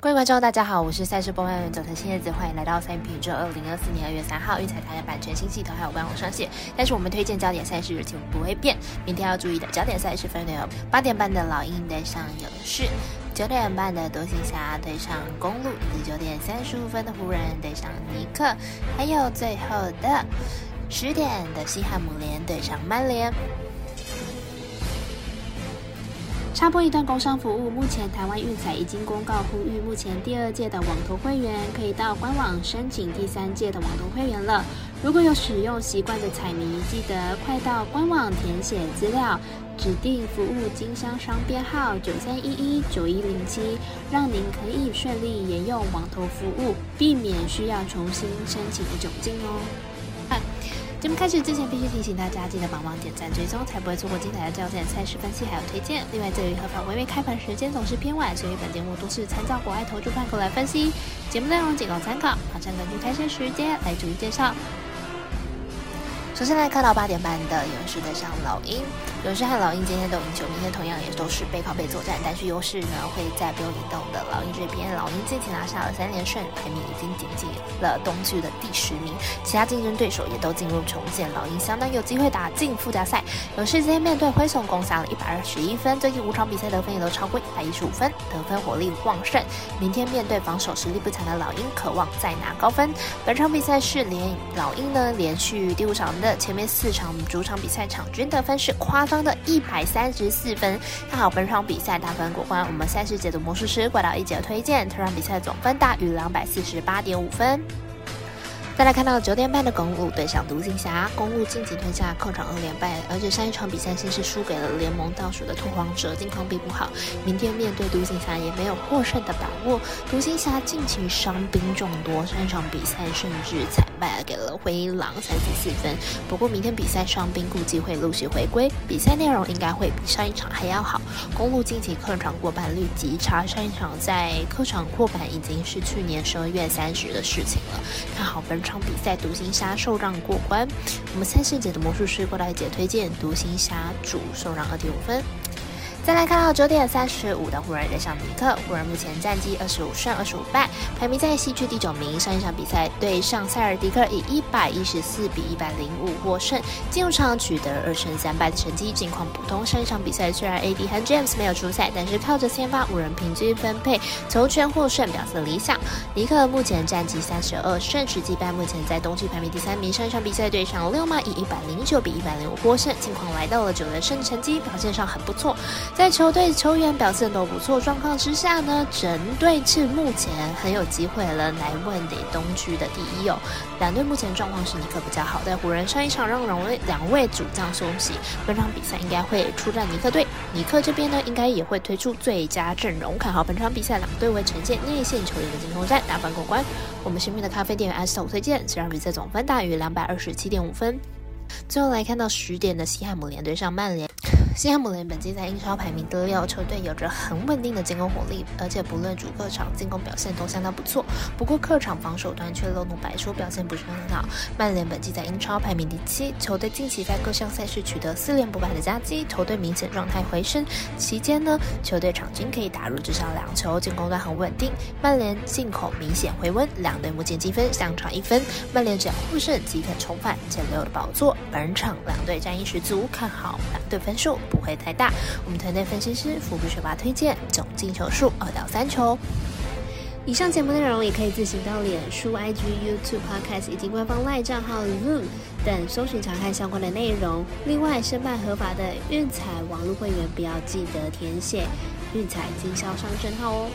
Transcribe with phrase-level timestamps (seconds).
[0.00, 6.48] 各位观众，大家好，我是赛事播报员佐藤新叶子，欢迎来到赛品宇二零二四年二月三号运彩台的版全新系统还有官网上线。
[6.76, 12.84] 但是我们推荐焦点赛事日期不会变，明天要注意的焦点赛事分别有八点半的老鹰对上勇士，
[13.34, 18.44] 九点半的独行侠对上公路，以及九点三十五分的湖人对上尼克，
[18.96, 20.24] 还有最后的
[20.88, 23.34] 十点的西汉姆联对上曼联。
[26.58, 34.64] 插播一段工商服务，目前台湾运彩已经公告呼吁，目前第二届的网投会员可以到官网申请第三届的网投会员了。
[35.00, 39.38] 如果有使用习惯的彩迷，记得快到官网填写资料，
[39.76, 43.78] 指定服务经销商编号九三一一九一零七，
[44.10, 49.62] 让您可以顺利沿用网投服务，避免需要重新申请窘境哦。
[51.00, 56.04] 节目开始之前，必须提醒大家记得帮忙点赞、追踪，才不会错过精彩的焦点赛事分析还有推荐。
[56.10, 60.90] 另外，这里合法微微开盘时间总是偏晚，所以本节目都是参照国外投注盘口来分析。
[61.30, 64.52] 节目内容仅供参考，马上根据开赛时间来逐一介绍。
[66.38, 68.80] 首先来看到八点半的勇士对上老鹰，
[69.24, 74.94] 勇士和老鹰今天都赢球，明天同样也都是背靠背作战，但是优势呢会在不用移动的老鹰这边。
[74.94, 77.48] 老鹰近期拿下了三连胜，排名已经顶进
[77.80, 83.20] 了东区的第十名，其他竞争对手也都进入重建，老鹰相当有机会打进附加赛。
[83.56, 89.42] 勇士今天面对灰熊攻下了一百二十一分，最近五场比赛得分也都超过一百一十五分，得分火力旺盛。
[89.80, 92.94] 明天面对防守实力不强的老鹰，渴望再拿高分。
[93.26, 96.27] 本场比赛是连老鹰呢连续第五场的。
[96.36, 100.78] 前面四场主场比赛场均得分是夸张的一百三十四分，
[101.10, 102.66] 看好本场比赛打分过关。
[102.66, 107.60] 我们赛事解读魔术师怪盗一姐推荐，特场比赛总分大于两百四十八点五分。
[108.78, 116.88] 再来看到九点半的公路对上独行侠，公路晋级吞下客场二连败，而且上一场比赛先是输给了联盟倒数的拓荒者，近况并不好。
[117.24, 119.80] 明天面对独行侠也没有获胜的把握。
[120.08, 125.96] 独行侠近期伤兵众多，上一场比赛甚至惨败给了灰狼三十四分。
[126.28, 131.00] 不过明天比赛伤兵估计会陆续回归，比赛内容应该会比上一场还要好。
[131.36, 137.80] 公路近期客场过半率极差，上一场在客场过半已经是去年十二月三十的事情了。
[138.16, 138.62] 看好本。
[138.68, 140.68] 场比赛独行侠受让过关，
[141.14, 145.24] 我们三世节的魔术师过来姐推荐独行侠主受让二点五分。
[146.08, 150.66] 再来看到九点三十五的湖人对上尼克，湖人目前战绩二十五胜二十五败，
[150.98, 152.18] 排名在西区第九名。
[152.18, 156.58] 上一场比赛对上塞尔迪克以一百一十四比一百零五获胜，
[156.90, 159.66] 进入场取得二胜三败的成绩，近况普通。
[159.66, 165.78] 上一场比赛虽然 AD 和 James 没有出赛，但是靠着先发五人平均分配球权获胜，表现理想。
[166.14, 169.92] 尼克目前战绩三十二胜十击败，目前在东区排名第三名。
[169.92, 175.54] 上一场比赛对上六马以一百零九比一百零五获胜，近况来到了九连胜成绩，表现上很不错。
[175.98, 183.36] 在球队球员表现都不错状况之下呢，整队是目前很有机会了来问鼎东区的第一哦。
[183.80, 188.12] 两队目前状况是尼克比较好，但湖人上一场让两位两位主将休息，
[188.46, 190.24] 本场比赛应该会出战尼克队。
[190.54, 193.18] 尼克这边呢，应该也会推出最佳阵容。
[193.18, 196.64] 看好本场比赛两队会呈现内线球员的进攻战，打分过关。
[197.02, 200.96] 我们身边的咖啡店员 S 头推荐，这场比赛总分大于两百二十七点五分。
[201.68, 204.08] 最后来看到十点的西汉姆联对上曼联。
[204.58, 211.04] 西汉姆联本季在英超排名第六，球队有着很稳定的进攻火力，而且不论主客场进攻表现都相当不错。
[211.36, 214.28] 不过客场防守端却漏洞百出，表现不是很好。
[214.58, 220.66] 曼联本季在英超排名第七，球队近期在各项赛事取得四连不败的佳绩，球队明显状态回升。
[220.96, 224.72] 期间呢，球队场均可以打入至少两球，进攻端很稳定。
[225.00, 228.42] 曼联进口明显回温，两队目前积分相差一分，
[228.74, 231.36] 曼联只要获胜即可重返前六的宝座。
[231.52, 234.36] 本场两队战意十足，看好两队分数。
[234.50, 235.12] 不会太大。
[235.44, 239.18] 我们团队分析师福布学霸推荐总进球数二到三球。
[240.26, 245.22] 以上节目内容也可以自行到脸书、IG、YouTube、Podcast 以及官方赖账号 Zoom
[245.64, 247.42] 等搜寻查看相关的内容。
[247.64, 251.64] 另外，申办合法的运彩网络会员，不要记得填写
[252.14, 253.70] 运彩经销商证号哦。